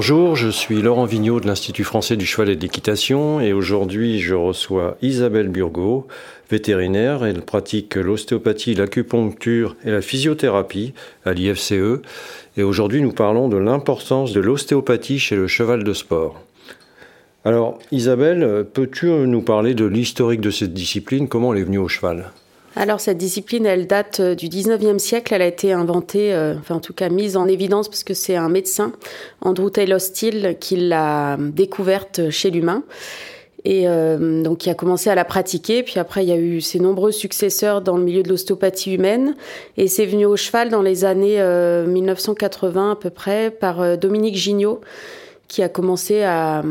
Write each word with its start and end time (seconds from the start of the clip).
Bonjour, 0.00 0.34
je 0.34 0.48
suis 0.48 0.80
Laurent 0.80 1.04
Vigneault 1.04 1.40
de 1.40 1.46
l'Institut 1.46 1.84
français 1.84 2.16
du 2.16 2.24
cheval 2.24 2.48
et 2.48 2.56
de 2.56 2.62
l'équitation 2.62 3.38
et 3.38 3.52
aujourd'hui 3.52 4.18
je 4.18 4.34
reçois 4.34 4.96
Isabelle 5.02 5.48
Burgot, 5.48 6.08
vétérinaire. 6.50 7.22
Elle 7.22 7.42
pratique 7.42 7.96
l'ostéopathie, 7.96 8.74
l'acupuncture 8.74 9.76
et 9.84 9.90
la 9.90 10.00
physiothérapie 10.00 10.94
à 11.26 11.34
l'IFCE. 11.34 12.00
Et 12.56 12.62
aujourd'hui 12.62 13.02
nous 13.02 13.12
parlons 13.12 13.50
de 13.50 13.58
l'importance 13.58 14.32
de 14.32 14.40
l'ostéopathie 14.40 15.18
chez 15.18 15.36
le 15.36 15.46
cheval 15.46 15.84
de 15.84 15.92
sport. 15.92 16.40
Alors 17.44 17.78
Isabelle, 17.92 18.64
peux-tu 18.72 19.06
nous 19.06 19.42
parler 19.42 19.74
de 19.74 19.84
l'historique 19.84 20.40
de 20.40 20.50
cette 20.50 20.72
discipline? 20.72 21.28
Comment 21.28 21.52
elle 21.52 21.60
est 21.60 21.64
venue 21.64 21.76
au 21.76 21.88
cheval? 21.88 22.32
Alors 22.76 23.00
cette 23.00 23.18
discipline, 23.18 23.66
elle 23.66 23.86
date 23.86 24.20
euh, 24.20 24.34
du 24.34 24.48
19e 24.48 24.98
siècle. 24.98 25.34
Elle 25.34 25.42
a 25.42 25.46
été 25.46 25.72
inventée, 25.72 26.32
euh, 26.32 26.54
enfin 26.58 26.76
en 26.76 26.80
tout 26.80 26.92
cas 26.92 27.08
mise 27.08 27.36
en 27.36 27.48
évidence 27.48 27.88
parce 27.88 28.04
que 28.04 28.14
c'est 28.14 28.36
un 28.36 28.48
médecin, 28.48 28.92
Andrew 29.40 29.70
Taylor 29.70 30.00
Steele, 30.00 30.56
qui 30.60 30.76
l'a 30.76 31.36
découverte 31.38 32.30
chez 32.30 32.50
l'humain. 32.50 32.84
Et 33.64 33.88
euh, 33.88 34.42
donc, 34.42 34.64
il 34.64 34.70
a 34.70 34.74
commencé 34.74 35.10
à 35.10 35.14
la 35.14 35.24
pratiquer. 35.24 35.82
Puis 35.82 35.98
après, 35.98 36.24
il 36.24 36.28
y 36.28 36.32
a 36.32 36.36
eu 36.36 36.60
ses 36.60 36.78
nombreux 36.78 37.12
successeurs 37.12 37.82
dans 37.82 37.98
le 37.98 38.04
milieu 38.04 38.22
de 38.22 38.28
l'ostéopathie 38.28 38.94
humaine. 38.94 39.34
Et 39.76 39.86
c'est 39.86 40.06
venu 40.06 40.24
au 40.24 40.36
cheval 40.36 40.70
dans 40.70 40.80
les 40.80 41.04
années 41.04 41.42
1980 41.86 42.92
à 42.92 42.96
peu 42.96 43.10
près 43.10 43.50
par 43.50 43.98
Dominique 43.98 44.36
Gignot, 44.36 44.80
qui 45.46 45.62
a 45.62 45.68
commencé 45.68 46.22
à, 46.22 46.62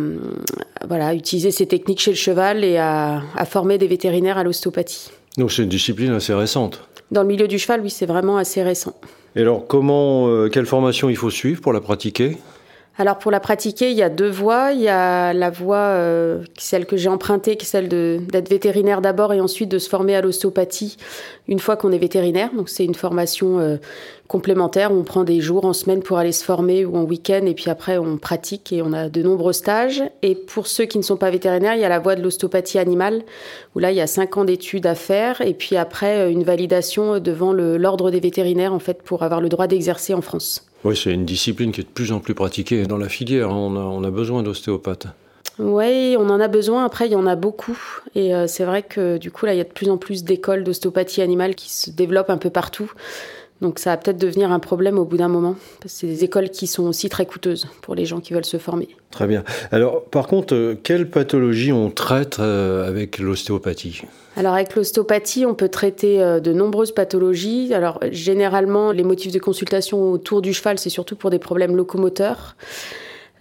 voilà, 0.88 1.14
utiliser 1.14 1.52
ces 1.52 1.68
techniques 1.68 2.00
chez 2.00 2.12
le 2.12 2.18
cheval 2.18 2.64
et 2.64 2.78
à 2.78 3.22
former 3.46 3.78
des 3.78 3.88
vétérinaires 3.88 4.40
à 4.40 4.44
l'ostéopathie. 4.44 5.12
Donc 5.38 5.52
c'est 5.52 5.64
une 5.64 5.70
discipline 5.70 6.12
assez 6.12 6.34
récente. 6.34 6.88
Dans 7.12 7.22
le 7.22 7.28
milieu 7.28 7.48
du 7.48 7.58
cheval, 7.58 7.82
oui, 7.82 7.90
c'est 7.90 8.06
vraiment 8.06 8.38
assez 8.38 8.62
récent. 8.62 8.94
Et 9.36 9.42
alors, 9.42 9.68
comment, 9.68 10.28
euh, 10.28 10.50
quelle 10.50 10.66
formation 10.66 11.10
il 11.10 11.16
faut 11.16 11.30
suivre 11.30 11.62
pour 11.62 11.74
la 11.74 11.82
pratiquer? 11.82 12.38
Alors 13.00 13.18
pour 13.18 13.32
la 13.32 13.40
pratiquer, 13.40 13.92
il 13.92 13.98
y 13.98 14.04
a 14.04 14.10
deux 14.10 14.30
voies. 14.30 14.74
Il 14.74 14.82
y 14.82 14.90
a 14.90 15.32
la 15.32 15.50
voie, 15.50 15.78
euh, 15.78 16.44
celle 16.58 16.86
que 16.86 16.98
j'ai 16.98 17.08
empruntée, 17.08 17.56
qui 17.56 17.66
est 17.66 17.70
celle 17.70 17.88
d'être 17.88 18.50
vétérinaire 18.50 19.00
d'abord 19.00 19.32
et 19.32 19.40
ensuite 19.40 19.70
de 19.70 19.80
se 19.80 19.88
former 19.88 20.18
à 20.18 20.22
l'ostéopathie 20.22 20.98
une 21.48 21.60
fois 21.60 21.78
qu'on 21.78 21.94
est 21.94 21.98
vétérinaire. 21.98 22.54
Donc 22.54 22.68
c'est 22.68 22.84
une 22.84 22.96
formation 22.96 23.58
euh, 23.60 23.78
complémentaire. 24.28 24.92
On 24.92 25.04
prend 25.04 25.24
des 25.24 25.40
jours 25.40 25.64
en 25.64 25.72
semaine 25.72 26.04
pour 26.04 26.18
aller 26.18 26.34
se 26.34 26.44
former 26.44 26.84
ou 26.84 26.98
en 26.98 27.04
week-end 27.04 27.46
et 27.46 27.54
puis 27.54 27.70
après 27.70 27.98
on 27.98 28.18
pratique 28.18 28.74
et 28.74 28.82
on 28.82 28.92
a 28.92 29.08
de 29.08 29.24
nombreux 29.24 29.54
stages. 29.54 30.04
Et 30.22 30.36
pour 30.36 30.68
ceux 30.68 30.84
qui 30.84 30.98
ne 30.98 31.04
sont 31.04 31.16
pas 31.16 31.30
vétérinaires, 31.30 31.76
il 31.76 31.80
y 31.80 31.86
a 31.86 31.90
la 31.90 32.00
voie 32.00 32.16
de 32.16 32.22
l'ostéopathie 32.22 32.80
animale 32.80 33.24
où 33.76 33.80
là 33.80 33.92
il 33.92 33.98
y 33.98 34.02
a 34.02 34.08
cinq 34.08 34.36
ans 34.36 34.44
d'études 34.44 34.86
à 34.86 34.96
faire 34.96 35.40
et 35.40 35.54
puis 35.54 35.78
après 35.78 36.18
euh, 36.18 36.30
une 36.30 36.44
validation 36.44 37.20
devant 37.20 37.54
l'ordre 37.54 38.12
des 38.12 38.20
vétérinaires 38.20 38.74
en 38.74 38.80
fait 38.80 39.02
pour 39.04 39.24
avoir 39.24 39.40
le 39.40 39.48
droit 39.48 39.68
d'exercer 39.68 40.14
en 40.14 40.22
France. 40.22 40.69
Oui, 40.84 40.96
c'est 40.96 41.12
une 41.12 41.26
discipline 41.26 41.72
qui 41.72 41.82
est 41.82 41.84
de 41.84 41.90
plus 41.90 42.12
en 42.12 42.20
plus 42.20 42.34
pratiquée 42.34 42.86
dans 42.86 42.98
la 42.98 43.10
filière. 43.10 43.50
On 43.50 43.76
a, 43.76 43.80
on 43.80 44.04
a 44.04 44.12
besoin 44.12 44.44
d'ostéopathes. 44.44 45.08
Oui, 45.60 46.16
on 46.18 46.30
en 46.30 46.40
a 46.40 46.48
besoin. 46.48 46.86
Après, 46.86 47.08
il 47.08 47.12
y 47.12 47.18
en 47.18 47.28
a 47.28 47.36
beaucoup. 47.36 47.78
Et 48.16 48.34
euh, 48.34 48.48
c'est 48.48 48.64
vrai 48.64 48.82
que 48.82 49.18
du 49.18 49.30
coup, 49.30 49.46
là, 49.46 49.54
il 49.54 49.58
y 49.58 49.62
a 49.62 49.66
de 49.66 49.70
plus 49.70 49.90
en 49.90 49.98
plus 49.98 50.24
d'écoles 50.24 50.64
d'ostéopathie 50.64 51.22
animale 51.22 51.54
qui 51.54 51.70
se 51.70 51.90
développent 51.90 52.30
un 52.30 52.38
peu 52.38 52.50
partout. 52.50 52.92
Donc 53.62 53.80
ça 53.80 53.92
va 53.92 53.98
peut-être 53.98 54.18
devenir 54.18 54.52
un 54.52 54.60
problème 54.60 54.98
au 54.98 55.06
bout 55.06 55.18
d'un 55.18 55.28
moment, 55.28 55.56
parce 55.82 55.94
que 55.94 56.00
c'est 56.00 56.08
des 56.08 56.24
écoles 56.24 56.50
qui 56.50 56.66
sont 56.66 56.84
aussi 56.84 57.10
très 57.10 57.26
coûteuses 57.26 57.68
pour 57.82 57.94
les 57.94 58.06
gens 58.06 58.22
qui 58.22 58.34
veulent 58.34 58.46
se 58.46 58.58
former. 58.58 58.88
Très 59.12 59.28
bien. 59.28 59.44
Alors 59.72 60.04
par 60.06 60.28
contre, 60.28 60.56
euh, 60.56 60.76
quelles 60.82 61.10
pathologies 61.10 61.74
on 61.74 61.90
traite 61.90 62.40
euh, 62.40 62.88
avec 62.88 63.20
l'ostéopathie? 63.20 64.04
Alors 64.38 64.54
avec 64.54 64.76
l'ostéopathie, 64.76 65.46
on 65.46 65.56
peut 65.56 65.68
traiter 65.68 66.22
euh, 66.22 66.40
de 66.40 66.54
nombreuses 66.54 66.94
pathologies. 66.94 67.74
Alors 67.74 68.00
généralement, 68.12 68.94
les 68.94 69.04
motifs 69.04 69.34
de 69.34 69.40
consultation 69.40 70.12
autour 70.12 70.42
du 70.42 70.54
cheval, 70.54 70.80
c'est 70.80 70.90
surtout 70.90 71.18
pour 71.18 71.30
des 71.30 71.40
problèmes 71.40 71.76
locomoteurs. 71.76 72.56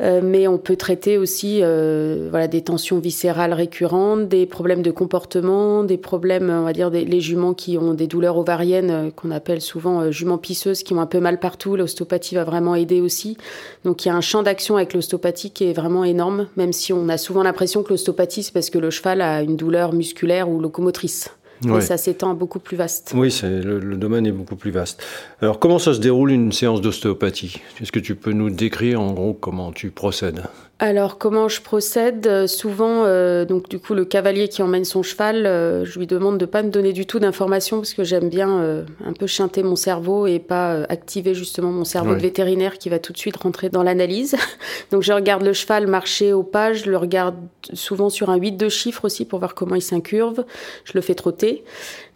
Euh, 0.00 0.20
mais 0.22 0.46
on 0.46 0.58
peut 0.58 0.76
traiter 0.76 1.18
aussi 1.18 1.60
euh, 1.62 2.28
voilà, 2.30 2.46
des 2.46 2.62
tensions 2.62 2.98
viscérales 2.98 3.52
récurrentes, 3.52 4.28
des 4.28 4.46
problèmes 4.46 4.82
de 4.82 4.90
comportement, 4.90 5.82
des 5.82 5.98
problèmes, 5.98 6.50
on 6.50 6.62
va 6.62 6.72
dire, 6.72 6.90
des, 6.90 7.04
les 7.04 7.20
juments 7.20 7.54
qui 7.54 7.78
ont 7.78 7.94
des 7.94 8.06
douleurs 8.06 8.38
ovariennes 8.38 8.90
euh, 8.90 9.10
qu'on 9.10 9.30
appelle 9.30 9.60
souvent 9.60 10.10
juments 10.10 10.38
pisseuses, 10.38 10.82
qui 10.82 10.94
ont 10.94 11.00
un 11.00 11.06
peu 11.06 11.20
mal 11.20 11.40
partout. 11.40 11.76
L'ostéopathie 11.76 12.36
va 12.36 12.44
vraiment 12.44 12.74
aider 12.74 13.00
aussi. 13.00 13.36
Donc 13.84 14.04
il 14.04 14.08
y 14.08 14.10
a 14.10 14.14
un 14.14 14.20
champ 14.20 14.42
d'action 14.42 14.76
avec 14.76 14.94
l'ostéopathie 14.94 15.50
qui 15.50 15.64
est 15.64 15.72
vraiment 15.72 16.04
énorme, 16.04 16.46
même 16.56 16.72
si 16.72 16.92
on 16.92 17.08
a 17.08 17.18
souvent 17.18 17.42
l'impression 17.42 17.82
que 17.82 17.90
l'ostéopathie, 17.90 18.44
c'est 18.44 18.52
parce 18.52 18.70
que 18.70 18.78
le 18.78 18.90
cheval 18.90 19.20
a 19.20 19.42
une 19.42 19.56
douleur 19.56 19.92
musculaire 19.92 20.48
ou 20.48 20.60
locomotrice. 20.60 21.30
Mais 21.64 21.80
ça 21.80 21.96
s'étend 21.96 22.34
beaucoup 22.34 22.58
plus 22.58 22.76
vaste. 22.76 23.12
Oui, 23.14 23.36
le, 23.42 23.80
le, 23.80 23.96
domaine 23.96 24.26
est 24.26 24.32
beaucoup 24.32 24.56
plus 24.56 24.70
vaste. 24.70 25.02
Alors, 25.40 25.58
comment 25.58 25.78
ça 25.78 25.94
se 25.94 26.00
déroule 26.00 26.30
une 26.30 26.52
séance 26.52 26.80
d'ostéopathie? 26.80 27.60
Est-ce 27.80 27.92
que 27.92 27.98
tu 27.98 28.14
peux 28.14 28.32
nous 28.32 28.50
décrire 28.50 29.00
en 29.00 29.12
gros 29.12 29.34
comment 29.34 29.72
tu 29.72 29.90
procèdes? 29.90 30.42
Alors 30.80 31.18
comment 31.18 31.48
je 31.48 31.60
procède 31.60 32.28
euh, 32.28 32.46
Souvent, 32.46 33.02
euh, 33.04 33.44
donc 33.44 33.68
du 33.68 33.80
coup, 33.80 33.94
le 33.94 34.04
cavalier 34.04 34.46
qui 34.46 34.62
emmène 34.62 34.84
son 34.84 35.02
cheval, 35.02 35.44
euh, 35.44 35.84
je 35.84 35.98
lui 35.98 36.06
demande 36.06 36.38
de 36.38 36.46
pas 36.46 36.62
me 36.62 36.70
donner 36.70 36.92
du 36.92 37.04
tout 37.04 37.18
d'informations 37.18 37.78
parce 37.78 37.94
que 37.94 38.04
j'aime 38.04 38.28
bien 38.28 38.84
un 39.04 39.12
peu 39.12 39.26
chanter 39.26 39.64
mon 39.64 39.74
cerveau 39.74 40.28
et 40.28 40.38
pas 40.38 40.82
activer 40.88 41.34
justement 41.34 41.72
mon 41.72 41.84
cerveau 41.84 42.14
de 42.14 42.20
vétérinaire 42.20 42.78
qui 42.78 42.88
va 42.88 43.00
tout 43.00 43.12
de 43.12 43.18
suite 43.18 43.36
rentrer 43.36 43.70
dans 43.70 43.82
l'analyse. 43.82 44.36
donc 44.92 45.02
je 45.02 45.12
regarde 45.12 45.42
le 45.42 45.52
cheval 45.52 45.88
marcher 45.88 46.32
au 46.32 46.44
pas, 46.44 46.72
je 46.72 46.88
le 46.88 46.96
regarde 46.96 47.36
souvent 47.72 48.08
sur 48.08 48.30
un 48.30 48.36
8 48.36 48.52
de 48.52 48.68
chiffres 48.68 49.04
aussi 49.04 49.24
pour 49.24 49.40
voir 49.40 49.56
comment 49.56 49.74
il 49.74 49.82
s'incurve. 49.82 50.44
Je 50.84 50.92
le 50.94 51.00
fais 51.00 51.14
trotter. 51.14 51.64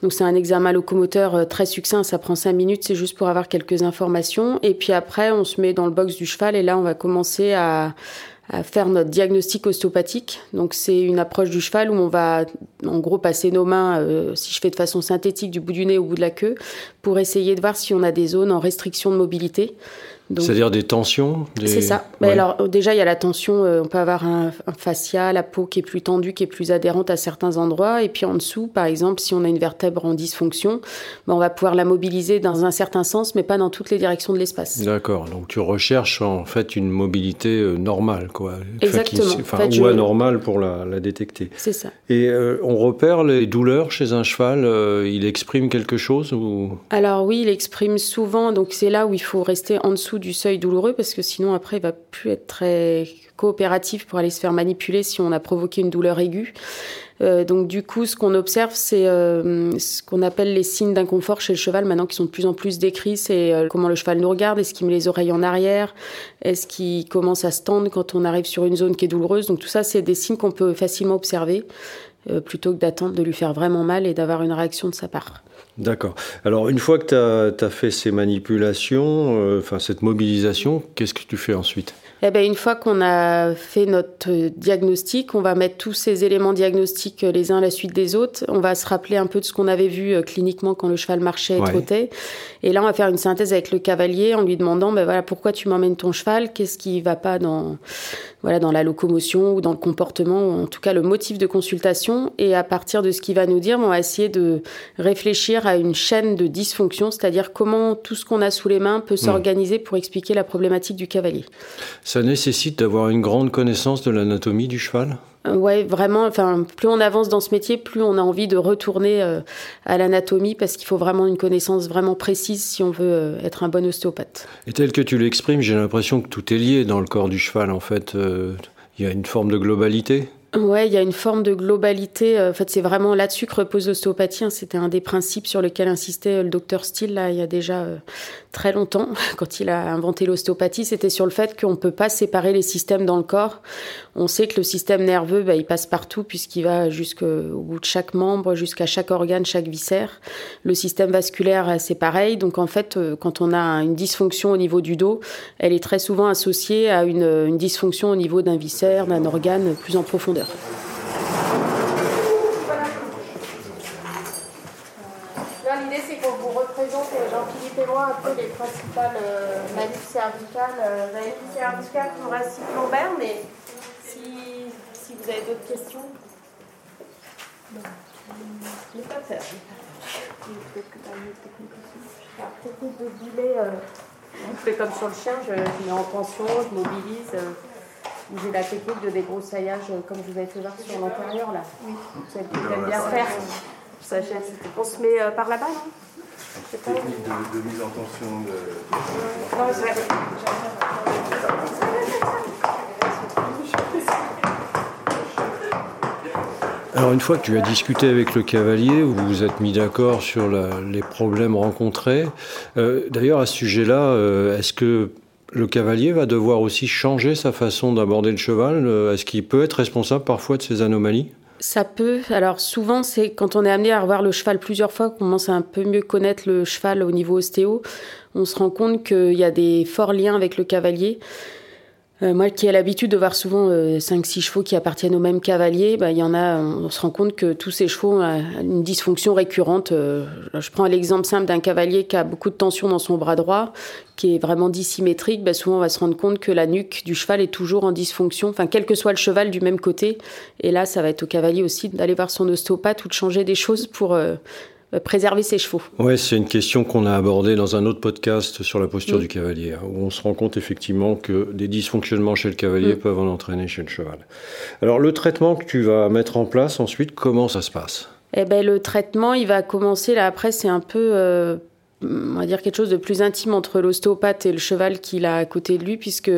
Donc 0.03 0.13
c'est 0.13 0.25
un 0.25 0.35
examen 0.35 0.73
locomoteur 0.73 1.49
très 1.49 1.67
succinct, 1.67 2.03
ça 2.05 2.19
prend 2.19 2.35
5 2.35 2.53
minutes, 2.53 2.85
c'est 2.85 2.95
juste 2.95 3.17
pour 3.17 3.29
avoir 3.29 3.49
quelques 3.49 3.83
informations. 3.83 4.61
Et 4.63 4.75
puis 4.75 4.93
après, 4.93 5.33
on 5.33 5.45
se 5.45 5.61
met 5.61 5.73
dans 5.73 5.87
le 5.87 5.93
box 5.93 6.17
du 6.17 6.27
cheval 6.27 6.55
et 6.55 6.63
là, 6.63 6.79
on 6.79 6.83
va 6.83 6.95
commencer 6.95 7.53
à 7.53 7.95
à 8.49 8.63
faire 8.63 8.89
notre 8.89 9.11
diagnostic 9.11 9.67
ostéopathique. 9.67 10.41
Donc 10.53 10.75
c'est 10.75 11.01
une 11.01 11.19
approche 11.19 11.51
du 11.51 11.61
cheval 11.61 11.91
où 11.91 11.95
on 11.95 12.09
va 12.09 12.45
en 12.87 12.99
gros 12.99 13.19
passer 13.19 13.51
nos 13.51 13.65
mains, 13.65 14.01
euh, 14.01 14.35
si 14.35 14.53
je 14.53 14.61
fais 14.61 14.71
de 14.71 14.77
façon 14.77 15.01
synthétique, 15.01 15.51
du 15.51 15.61
bout 15.61 15.73
du 15.73 15.87
nez 15.87 15.99
au 15.99 16.05
bout 16.05 16.17
de 16.17 16.21
la 16.21 16.31
queue, 16.31 16.57
pour 17.03 17.19
essayer 17.19 17.55
de 17.55 17.61
voir 17.61 17.77
si 17.77 17.95
on 17.95 18.03
a 18.03 18.13
des 18.13 18.29
zones 18.29 18.53
en 18.53 18.59
restriction 18.59 19.11
de 19.11 19.17
mobilité. 19.17 19.75
C'est-à-dire 20.41 20.71
des 20.71 20.83
tensions 20.83 21.47
C'est 21.65 21.81
ça. 21.81 22.05
Mais 22.21 22.31
alors 22.31 22.69
déjà, 22.69 22.95
il 22.95 22.99
y 22.99 23.01
a 23.01 23.05
la 23.05 23.17
tension, 23.17 23.65
euh, 23.65 23.83
on 23.83 23.87
peut 23.87 23.99
avoir 23.99 24.25
un, 24.25 24.53
fascia, 24.77 25.33
la 25.33 25.43
peau 25.43 25.67
qui 25.67 25.81
est 25.81 25.83
plus 25.83 26.03
tendue, 26.03 26.33
qui 26.33 26.45
est 26.45 26.47
plus 26.47 26.71
adhérente 26.71 27.11
à 27.11 27.17
certains 27.17 27.57
endroits. 27.57 28.03
Et 28.03 28.09
puis 28.09 28.25
en 28.25 28.35
dessous, 28.35 28.67
par 28.67 28.87
exemple, 28.87 29.21
si 29.21 29.35
on 29.35 29.45
a 29.45 29.49
une 29.49 29.59
vertèbre 29.59 30.05
en 30.05 30.15
dysfonction, 30.15 30.81
ben, 31.27 31.35
on 31.35 31.39
va 31.39 31.51
pouvoir 31.51 31.75
la 31.75 31.85
mobiliser 31.85 32.41
dans 32.41 32.65
un 32.65 32.71
certain 32.71 33.05
sens, 33.05 33.35
mais 33.35 33.43
pas 33.43 33.59
dans 33.59 33.71
toutes 33.71 33.91
les 33.91 33.99
directions 33.99 34.33
de 34.33 34.39
l'espace. 34.39 34.81
D'accord. 34.83 35.27
Donc 35.27 35.49
tu 35.49 35.61
recherches 35.61 36.23
en 36.23 36.45
fait 36.45 36.77
une 36.77 36.91
mobilité 36.91 37.61
euh, 37.61 37.77
normale, 37.77 38.29
quoi. 38.33 38.55
Exactement. 38.81 39.35
Enfin, 39.41 39.69
ou 39.79 39.87
anormale 39.87 40.41
pour 40.41 40.59
la, 40.59 40.85
la 40.85 41.01
détecter. 41.01 41.51
C'est 41.57 41.73
ça. 41.73 41.91
Et 42.09 42.29
euh, 42.29 42.59
on 42.63 42.77
repère 42.77 43.25
les 43.25 43.47
douleurs 43.47 43.91
chez 43.93 44.13
un 44.13 44.23
cheval 44.23 44.61
Il 45.07 45.25
exprime 45.25 45.69
quelque 45.69 45.97
chose 45.97 46.33
ou... 46.33 46.79
Alors 46.91 47.25
oui, 47.25 47.43
il 47.43 47.49
exprime 47.49 47.99
souvent. 47.99 48.53
Donc 48.53 48.69
c'est 48.71 48.91
là 48.91 49.07
où 49.07 49.15
il 49.15 49.23
faut 49.23 49.43
rester 49.43 49.79
en 49.85 49.91
dessous 49.91 50.19
du 50.23 50.33
seuil 50.33 50.59
douloureux 50.59 50.95
parce 50.95 51.13
que 51.13 51.21
sinon 51.21 51.53
après 51.53 51.77
il 51.77 51.83
va 51.83 51.93
plus 51.93 52.31
être 52.31 52.47
très 52.47 53.07
coopératif 53.37 54.07
pour 54.07 54.19
aller 54.19 54.31
se 54.31 54.41
faire 54.41 54.53
manipuler 54.53 55.03
si 55.03 55.21
on 55.21 55.33
a 55.33 55.41
provoqué 55.41 55.83
une 55.83 55.91
douleur 55.91 56.19
aiguë. 56.19 56.55
Euh, 57.21 57.45
donc 57.45 57.69
du 57.69 57.83
coup, 57.83 58.07
ce 58.07 58.17
qu'on 58.17 58.35
observe, 58.35 58.73
c'est 58.75 59.07
euh, 59.07 59.79
ce 59.79 60.03
qu'on 60.03 60.23
appelle 60.23 60.55
les 60.55 60.63
signes 60.63 60.95
d'inconfort 60.95 61.41
chez 61.41 61.53
le 61.53 61.59
cheval 61.59 61.85
maintenant 61.85 62.07
qui 62.07 62.17
sont 62.17 62.25
de 62.25 62.31
plus 62.31 62.47
en 62.47 62.55
plus 62.55 62.79
décrits. 62.79 63.17
C'est 63.17 63.53
euh, 63.53 63.69
comment 63.69 63.89
le 63.89 63.95
cheval 63.95 64.19
nous 64.19 64.29
regarde, 64.29 64.59
est-ce 64.59 64.75
qu'il 64.75 64.87
met 64.87 64.93
les 64.93 65.09
oreilles 65.09 65.33
en 65.33 65.43
arrière, 65.43 65.95
est-ce 66.43 66.67
qu'il 66.67 67.09
commence 67.09 67.45
à 67.45 67.51
se 67.51 67.63
tendre 67.63 67.91
quand 67.91 68.15
on 68.15 68.25
arrive 68.25 68.47
sur 68.47 68.65
une 68.65 68.77
zone 68.77 68.97
qui 68.97 69.05
est 69.05 69.09
douloureuse. 69.09 69.47
Donc 69.47 69.61
tout 69.61 69.69
ça, 69.69 69.83
c'est 69.83 70.03
des 70.03 70.15
signes 70.15 70.37
qu'on 70.37 70.51
peut 70.51 70.73
facilement 70.73 71.15
observer 71.15 71.65
plutôt 72.45 72.73
que 72.73 72.79
d'attendre 72.79 73.15
de 73.15 73.23
lui 73.23 73.33
faire 73.33 73.53
vraiment 73.53 73.85
mal 73.85 74.07
et 74.07 74.15
d'avoir 74.15 74.43
une 74.43 74.53
réaction 74.53 74.89
de 74.89 74.95
sa 74.95 75.09
part. 75.09 75.43
D'accord. 75.79 76.15
Alors, 76.45 76.69
une 76.69 76.79
fois 76.79 76.99
que 76.99 77.51
tu 77.57 77.65
as, 77.65 77.71
fait 77.71 77.91
ces 77.91 78.11
manipulations, 78.11 79.39
euh, 79.41 79.61
enfin 79.61 79.79
cette 79.79 80.03
mobilisation, 80.03 80.83
qu'est-ce 80.95 81.15
que 81.15 81.23
tu 81.27 81.37
fais 81.37 81.55
ensuite? 81.55 81.95
Eh 82.25 82.31
ben, 82.31 82.45
Une 82.45 82.55
fois 82.55 82.77
qu'on 82.77 83.01
a 83.01 83.55
fait 83.55 83.87
notre 83.87 84.31
diagnostic, 84.57 85.35
on 85.35 85.43
va 85.43 85.55
mettre 85.55 85.77
tous 85.77 85.93
ces 85.93 86.25
éléments 86.25 86.53
diagnostiques 86.53 87.23
les 87.23 87.51
uns 87.51 87.59
à 87.59 87.61
la 87.61 87.71
suite 87.71 87.93
des 87.93 88.15
autres. 88.15 88.45
On 88.49 88.61
va 88.61 88.75
se 88.75 88.87
rappeler 88.87 89.17
un 89.17 89.27
peu 89.27 89.41
de 89.41 89.45
ce 89.45 89.53
qu'on 89.53 89.67
avait 89.67 89.89
vu 89.89 90.15
euh, 90.15 90.23
cliniquement 90.23 90.75
quand 90.75 90.89
le 90.89 90.97
cheval 90.97 91.21
marchait 91.21 91.59
et 91.59 91.63
trottait. 91.63 92.11
Et 92.63 92.73
là, 92.73 92.81
on 92.83 92.85
va 92.85 92.93
faire 92.93 93.09
une 93.09 93.17
synthèse 93.17 93.53
avec 93.53 93.73
le 93.73 93.81
cavalier 93.81 94.35
en 94.35 94.43
lui 94.43 94.57
demandant 94.57 94.93
ben 94.93 95.05
voilà, 95.05 95.23
pourquoi 95.23 95.53
tu 95.53 95.69
m'emmènes 95.69 95.97
ton 95.97 96.13
cheval? 96.13 96.53
Qu'est-ce 96.53 96.79
qui 96.79 97.01
va 97.01 97.17
pas 97.17 97.41
dans, 97.41 97.77
voilà, 98.43 98.61
dans 98.61 98.71
la 98.71 98.85
locomotion 98.85 99.55
ou 99.55 99.61
dans 99.61 99.73
le 99.73 99.77
comportement, 99.77 100.47
ou 100.47 100.63
en 100.63 100.67
tout 100.67 100.81
cas 100.81 100.93
le 100.93 101.03
motif 101.03 101.39
de 101.39 101.47
consultation? 101.47 102.33
Et 102.39 102.55
à 102.55 102.63
partir 102.63 103.03
de 103.03 103.11
ce 103.11 103.21
qu'il 103.21 103.35
va 103.35 103.47
nous 103.47 103.59
dire, 103.59 103.81
on 103.81 103.89
va 103.89 103.99
essayer 103.99 104.29
de 104.29 104.63
réfléchir 104.97 105.67
à 105.67 105.77
une 105.77 105.95
chaîne 105.95 106.37
de 106.37 106.47
dysfonction, 106.47 107.11
c'est-à-dire 107.11 107.53
comment 107.53 107.97
tout 107.97 108.15
ce 108.15 108.25
qu'on 108.25 108.43
a 108.43 108.53
sous 108.53 108.69
les 108.69 108.79
mains 108.79 109.01
peut 109.01 109.15
hmm. 109.15 109.19
s'organiser 109.19 109.79
pour 109.81 109.97
expliquer 109.97 110.35
la 110.35 110.45
problématique 110.45 110.97
du 110.97 111.09
cavalier. 111.09 111.45
Ça 112.13 112.23
nécessite 112.23 112.81
d'avoir 112.81 113.09
une 113.09 113.23
grande 113.23 113.51
connaissance 113.51 114.03
de 114.03 114.11
l'anatomie 114.11 114.69
du 114.69 114.79
cheval? 114.79 115.17
Euh, 115.47 115.55
Ouais, 115.55 115.83
vraiment. 115.83 116.27
Enfin, 116.27 116.67
plus 116.77 116.87
on 116.87 117.01
avance 117.01 117.31
dans 117.31 117.41
ce 117.41 117.55
métier, 117.55 117.79
plus 117.79 118.03
on 118.03 118.19
a 118.19 118.21
envie 118.21 118.49
de 118.49 118.59
retourner 118.59 119.23
euh, 119.23 119.41
à 119.87 119.97
l'anatomie 119.97 120.55
parce 120.55 120.77
qu'il 120.77 120.87
faut 120.87 120.99
vraiment 120.99 121.27
une 121.27 121.39
connaissance 121.39 121.89
vraiment 121.89 122.15
précise 122.15 122.63
si 122.63 122.83
on 122.83 122.91
veut 122.91 123.11
euh, 123.11 123.41
être 123.43 123.63
un 123.63 123.71
bon 123.71 123.87
ostéopathe. 123.87 124.47
Et 124.67 124.75
tel 124.75 124.93
que 124.93 125.01
tu 125.01 125.17
l'exprimes, 125.17 125.63
j'ai 125.63 125.75
l'impression 125.75 126.21
que 126.21 126.29
tout 126.29 126.53
est 126.53 126.59
lié 126.59 126.85
dans 126.85 127.01
le 127.01 127.07
corps 127.07 127.31
du 127.31 127.39
cheval. 127.39 127.71
En 127.71 127.81
fait, 127.81 128.15
il 128.15 129.05
y 129.07 129.09
a 129.09 129.11
une 129.11 129.25
forme 129.25 129.51
de 129.51 129.57
globalité? 129.57 130.29
Ouais, 130.55 130.87
il 130.87 130.93
y 130.93 130.99
a 130.99 131.01
une 131.01 131.13
forme 131.13 131.43
de 131.43 131.55
globalité. 131.55 132.39
En 132.39 132.53
fait, 132.53 132.69
c'est 132.69 132.83
vraiment 132.83 133.15
là-dessus 133.15 133.47
que 133.47 133.55
repose 133.55 133.89
l'ostéopathie. 133.89 134.45
Hein. 134.45 134.51
C'était 134.51 134.77
un 134.77 134.89
des 134.89 135.01
principes 135.01 135.47
sur 135.47 135.63
lesquels 135.63 135.89
insistait 135.89 136.43
le 136.43 136.51
docteur 136.51 136.85
Steele 136.85 137.15
là, 137.15 137.31
il 137.31 137.37
y 137.37 137.41
a 137.41 137.47
déjà 137.47 137.87
très 138.53 138.73
longtemps, 138.73 139.09
quand 139.37 139.61
il 139.61 139.69
a 139.69 139.93
inventé 139.93 140.27
l'ostéopathie, 140.27 140.85
c'était 140.85 141.11
sur 141.11 141.25
le 141.25 141.31
fait 141.31 141.59
qu'on 141.59 141.71
ne 141.71 141.77
peut 141.77 141.91
pas 141.91 142.09
séparer 142.09 142.53
les 142.53 142.63
systèmes 142.63 143.07
dans 143.07 143.17
le 143.17 143.23
corps. 143.23 143.63
On 144.15 144.27
sait 144.27 144.47
que 144.47 144.57
le 144.59 144.63
système 144.63 145.05
nerveux, 145.05 145.43
bah, 145.43 145.55
il 145.55 145.65
passe 145.65 145.87
partout 145.87 146.23
puisqu'il 146.23 146.65
va 146.65 146.91
jusqu'au 146.91 147.59
bout 147.59 147.81
de 147.81 147.85
chaque 147.85 148.13
membre, 148.15 148.55
jusqu'à 148.55 148.87
chaque 148.87 149.11
organe, 149.11 149.47
chaque 149.47 149.69
viscère. 149.69 150.21
Le 150.65 150.75
système 150.75 151.11
vasculaire, 151.11 151.81
c'est 151.81 151.95
pareil. 151.95 152.37
Donc 152.37 152.59
en 152.59 152.67
fait, 152.67 152.97
euh, 152.97 153.17
quand 153.17 153.41
on 153.41 153.53
a 153.53 153.83
une 153.83 153.95
dysfonction 153.95 154.51
au 154.51 154.57
niveau 154.57 154.81
du 154.81 154.97
dos, 154.97 155.21
elle 155.59 155.73
est 155.73 155.83
très 155.83 155.99
souvent 155.99 156.27
associée 156.27 156.91
à 156.91 157.05
une, 157.05 157.23
une 157.23 157.57
dysfonction 157.57 158.11
au 158.11 158.17
niveau 158.17 158.43
d'un 158.43 158.57
viscère, 158.57 159.07
d'un 159.07 159.25
organe 159.25 159.75
plus 159.75 159.97
en 159.97 160.03
profondeur. 160.03 160.49
un 168.03 168.21
peu 168.23 168.35
les 168.37 168.49
principales 168.49 169.17
euh, 169.23 169.59
maladies 169.75 169.99
cervicales. 169.99 170.81
Euh, 170.81 171.07
cervicales, 171.55 172.11
mais 173.19 173.43
si, 174.23 174.73
si 174.93 175.15
vous 175.15 175.31
avez 175.31 175.41
d'autres 175.43 175.67
questions. 175.67 176.05
Non, 177.75 177.81
je 178.93 178.99
ne 178.99 179.03
vais 179.03 179.09
pas 179.09 179.21
faire. 179.21 179.43
La 182.39 182.45
technique 182.63 182.99
de 182.99 183.09
boulet, 183.09 183.55
euh, 183.59 183.71
je 184.35 184.57
fais 184.57 184.75
comme 184.75 184.93
sur 184.93 185.09
le 185.09 185.15
chien, 185.15 185.33
je, 185.47 185.55
je 185.55 185.87
mets 185.87 185.93
en 185.93 186.05
tension, 186.05 186.47
je 186.47 186.75
mobilise. 186.75 187.35
Euh, 187.35 187.53
j'ai 188.43 188.51
la 188.51 188.65
technique 188.65 189.01
de 189.03 189.11
débroussaillage, 189.11 189.91
euh, 189.91 190.01
comme 190.09 190.19
vous 190.19 190.37
avez 190.37 190.47
fait 190.47 190.61
voir 190.61 190.73
sur 190.79 191.01
l'intérieur 191.01 191.53
là. 191.53 191.63
Oui. 191.85 191.95
Vous 192.15 192.39
allez 192.39 192.87
bien 192.87 193.01
faire. 193.01 193.27
On 194.79 194.85
se 194.85 194.99
met 194.99 195.21
euh, 195.21 195.31
par 195.31 195.49
là-bas, 195.49 195.69
non 195.69 195.91
technique 196.71 197.23
de, 197.23 197.59
de, 197.59 197.65
mise 197.65 197.81
en 197.83 197.89
tension 197.89 198.41
de. 198.41 198.57
Alors 206.95 207.15
une 207.15 207.21
fois 207.21 207.39
que 207.39 207.45
tu 207.45 207.57
as 207.57 207.63
discuté 207.63 208.07
avec 208.07 208.35
le 208.35 208.43
cavalier, 208.43 209.01
vous 209.01 209.15
vous 209.27 209.43
êtes 209.43 209.61
mis 209.61 209.73
d'accord 209.73 210.21
sur 210.21 210.47
les 210.49 211.01
problèmes 211.01 211.57
rencontrés. 211.57 212.27
Euh, 212.77 213.09
D'ailleurs 213.09 213.41
à 213.41 213.47
ce 213.47 213.55
sujet-là, 213.55 213.99
euh, 213.99 214.59
est-ce 214.59 214.75
que 214.75 215.09
le 215.53 215.67
cavalier 215.67 216.13
va 216.13 216.27
devoir 216.27 216.61
aussi 216.61 216.87
changer 216.87 217.35
sa 217.35 217.51
façon 217.51 217.95
d'aborder 217.95 218.31
le 218.31 218.37
cheval? 218.37 218.87
Euh, 218.87 219.15
Est-ce 219.15 219.25
qu'il 219.25 219.43
peut 219.43 219.63
être 219.63 219.73
responsable 219.75 220.25
parfois 220.25 220.59
de 220.59 220.63
ces 220.63 220.83
anomalies? 220.83 221.29
Ça 221.61 221.85
peut. 221.85 222.21
Alors 222.29 222.61
souvent, 222.61 223.03
c'est 223.03 223.31
quand 223.31 223.57
on 223.57 223.65
est 223.65 223.71
amené 223.71 223.91
à 223.91 224.01
revoir 224.03 224.21
le 224.21 224.31
cheval 224.31 224.59
plusieurs 224.59 224.93
fois 224.93 225.09
qu'on 225.09 225.21
commence 225.21 225.49
à 225.49 225.53
un 225.55 225.63
peu 225.63 225.85
mieux 225.85 226.03
connaître 226.03 226.43
le 226.45 226.67
cheval 226.67 227.03
au 227.03 227.11
niveau 227.11 227.39
ostéo, 227.39 227.81
on 228.35 228.45
se 228.45 228.57
rend 228.57 228.69
compte 228.69 229.03
qu'il 229.03 229.33
y 229.33 229.45
a 229.45 229.51
des 229.51 229.87
forts 229.87 230.13
liens 230.13 230.35
avec 230.35 230.59
le 230.59 230.65
cavalier. 230.65 231.21
Euh, 232.23 232.35
moi 232.35 232.51
qui 232.51 232.67
ai 232.69 232.73
l'habitude 232.73 233.11
de 233.11 233.17
voir 233.17 233.35
souvent 233.35 233.69
5-6 233.69 233.73
euh, 233.73 234.41
chevaux 234.41 234.63
qui 234.63 234.77
appartiennent 234.77 235.17
au 235.17 235.21
même 235.21 235.41
cavalier, 235.41 235.97
bah, 235.97 236.13
il 236.13 236.19
y 236.19 236.23
en 236.23 236.35
a, 236.35 236.59
on 236.59 236.89
se 236.89 237.01
rend 237.01 237.11
compte 237.11 237.35
que 237.35 237.53
tous 237.53 237.73
ces 237.73 237.89
chevaux 237.89 238.21
ont 238.21 238.45
une 238.61 238.85
dysfonction 238.85 239.35
récurrente. 239.35 239.91
Euh, 239.91 240.27
je 240.55 240.71
prends 240.71 240.87
l'exemple 240.87 241.25
simple 241.25 241.47
d'un 241.47 241.59
cavalier 241.59 242.05
qui 242.05 242.17
a 242.17 242.23
beaucoup 242.23 242.51
de 242.51 242.55
tension 242.55 242.89
dans 242.89 243.01
son 243.01 243.17
bras 243.17 243.35
droit, 243.35 243.73
qui 244.15 244.37
est 244.37 244.39
vraiment 244.39 244.69
dissymétrique. 244.69 245.43
Bah, 245.43 245.53
souvent 245.53 245.79
on 245.79 245.81
va 245.81 245.89
se 245.89 245.99
rendre 245.99 246.17
compte 246.17 246.39
que 246.39 246.53
la 246.53 246.67
nuque 246.67 247.03
du 247.05 247.17
cheval 247.17 247.41
est 247.41 247.53
toujours 247.53 247.83
en 247.83 247.91
dysfonction, 247.91 248.49
enfin 248.51 248.69
quel 248.69 248.87
que 248.87 248.95
soit 248.95 249.13
le 249.13 249.19
cheval 249.19 249.51
du 249.51 249.61
même 249.61 249.81
côté. 249.81 250.19
Et 250.61 250.71
là, 250.71 250.87
ça 250.87 251.03
va 251.03 251.09
être 251.09 251.25
au 251.25 251.27
cavalier 251.27 251.65
aussi 251.65 251.89
d'aller 251.89 252.15
voir 252.15 252.31
son 252.31 252.49
ostéopathe 252.49 253.05
ou 253.05 253.09
de 253.09 253.15
changer 253.15 253.43
des 253.43 253.57
choses 253.57 253.89
pour 253.89 254.15
euh, 254.15 254.37
préserver 255.01 255.43
ses 255.43 255.59
chevaux 255.59 255.83
Oui, 255.99 256.19
c'est 256.19 256.37
une 256.37 256.47
question 256.47 256.85
qu'on 256.85 257.07
a 257.07 257.15
abordée 257.15 257.55
dans 257.55 257.77
un 257.77 257.87
autre 257.87 258.01
podcast 258.01 258.63
sur 258.63 258.79
la 258.79 258.89
posture 258.89 259.19
mm. 259.19 259.21
du 259.21 259.29
cavalier, 259.29 259.75
où 259.85 260.05
on 260.05 260.11
se 260.11 260.23
rend 260.23 260.35
compte 260.35 260.57
effectivement 260.57 261.15
que 261.15 261.49
des 261.53 261.69
dysfonctionnements 261.69 262.35
chez 262.35 262.49
le 262.49 262.55
cavalier 262.55 262.95
mm. 262.95 262.99
peuvent 262.99 263.19
en 263.19 263.29
entraîner 263.29 263.69
chez 263.69 263.83
le 263.83 263.89
cheval. 263.89 264.19
Alors 264.83 264.99
le 264.99 265.13
traitement 265.13 265.57
que 265.57 265.65
tu 265.65 265.83
vas 265.83 266.09
mettre 266.09 266.37
en 266.37 266.45
place 266.45 266.81
ensuite, 266.81 267.15
comment 267.15 267.49
ça 267.49 267.63
se 267.63 267.71
passe? 267.71 268.09
Eh 268.35 268.45
ben, 268.45 268.65
le 268.65 268.81
traitement, 268.81 269.35
il 269.35 269.47
va 269.47 269.63
commencer 269.63 270.15
là. 270.15 270.27
Après, 270.27 270.53
c'est 270.53 270.69
un 270.69 270.81
peu 270.81 271.11
euh, 271.13 271.57
on 272.03 272.39
va 272.39 272.47
dire 272.47 272.63
quelque 272.63 272.77
chose 272.77 272.91
de 272.91 272.97
plus 272.97 273.23
intime 273.23 273.55
entre 273.55 273.81
l'ostéopathe 273.81 274.47
et 274.47 274.53
le 274.53 274.59
cheval 274.59 275.01
qu'il 275.01 275.27
a 275.27 275.37
à 275.37 275.45
côté 275.45 275.79
de 275.79 275.85
lui, 275.85 275.97
puisque 275.97 276.31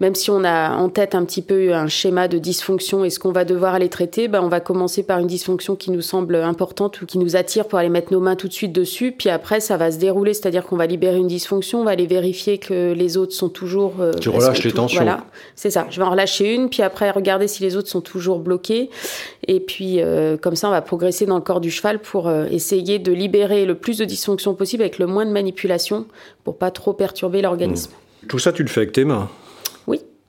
même 0.00 0.14
si 0.14 0.30
on 0.30 0.44
a 0.44 0.76
en 0.76 0.88
tête 0.88 1.14
un 1.14 1.24
petit 1.24 1.42
peu 1.42 1.74
un 1.74 1.88
schéma 1.88 2.28
de 2.28 2.38
dysfonction 2.38 3.04
et 3.04 3.10
ce 3.10 3.18
qu'on 3.18 3.32
va 3.32 3.44
devoir 3.44 3.74
aller 3.74 3.88
traiter, 3.88 4.28
ben 4.28 4.40
on 4.42 4.48
va 4.48 4.60
commencer 4.60 5.02
par 5.02 5.18
une 5.18 5.26
dysfonction 5.26 5.76
qui 5.76 5.90
nous 5.90 6.02
semble 6.02 6.36
importante 6.36 7.00
ou 7.02 7.06
qui 7.06 7.18
nous 7.18 7.36
attire 7.36 7.66
pour 7.66 7.78
aller 7.78 7.88
mettre 7.88 8.12
nos 8.12 8.20
mains 8.20 8.36
tout 8.36 8.48
de 8.48 8.52
suite 8.52 8.72
dessus, 8.72 9.12
puis 9.12 9.28
après 9.28 9.60
ça 9.60 9.76
va 9.76 9.90
se 9.90 9.98
dérouler, 9.98 10.34
c'est-à-dire 10.34 10.64
qu'on 10.64 10.76
va 10.76 10.86
libérer 10.86 11.16
une 11.16 11.26
dysfonction, 11.26 11.80
on 11.80 11.84
va 11.84 11.92
aller 11.92 12.06
vérifier 12.06 12.58
que 12.58 12.92
les 12.92 13.16
autres 13.16 13.32
sont 13.32 13.48
toujours... 13.48 13.94
Euh, 14.00 14.12
tu 14.12 14.28
relâches 14.28 14.62
les 14.64 14.72
tensions. 14.72 15.02
Voilà, 15.02 15.24
c'est 15.54 15.70
ça. 15.70 15.86
Je 15.90 15.98
vais 15.98 16.06
en 16.06 16.10
relâcher 16.10 16.54
une, 16.54 16.68
puis 16.68 16.82
après 16.82 17.10
regarder 17.10 17.48
si 17.48 17.62
les 17.62 17.76
autres 17.76 17.88
sont 17.88 18.00
toujours 18.00 18.38
bloqués, 18.38 18.90
et 19.46 19.60
puis 19.60 20.00
euh, 20.00 20.36
comme 20.36 20.56
ça 20.56 20.68
on 20.68 20.72
va 20.72 20.82
progresser 20.82 21.26
dans 21.26 21.36
le 21.36 21.42
corps 21.42 21.60
du 21.60 21.70
cheval 21.70 21.98
pour 21.98 22.28
euh, 22.28 22.46
essayer 22.50 22.98
de 22.98 23.12
libérer 23.12 23.64
le 23.64 23.74
plus 23.74 23.98
de 23.98 24.04
dysfonctions 24.04 24.54
possible 24.54 24.82
avec 24.82 24.98
le 24.98 25.06
moins 25.06 25.26
de 25.26 25.30
manipulation 25.30 26.06
pour 26.44 26.56
pas 26.56 26.70
trop 26.70 26.92
perturber 26.92 27.42
l'organisme. 27.42 27.90
Mmh. 27.90 28.26
Tout 28.28 28.38
ça, 28.38 28.52
tu 28.52 28.62
le 28.62 28.68
fais 28.68 28.80
avec 28.80 28.92
tes 28.92 29.04
mains. 29.04 29.28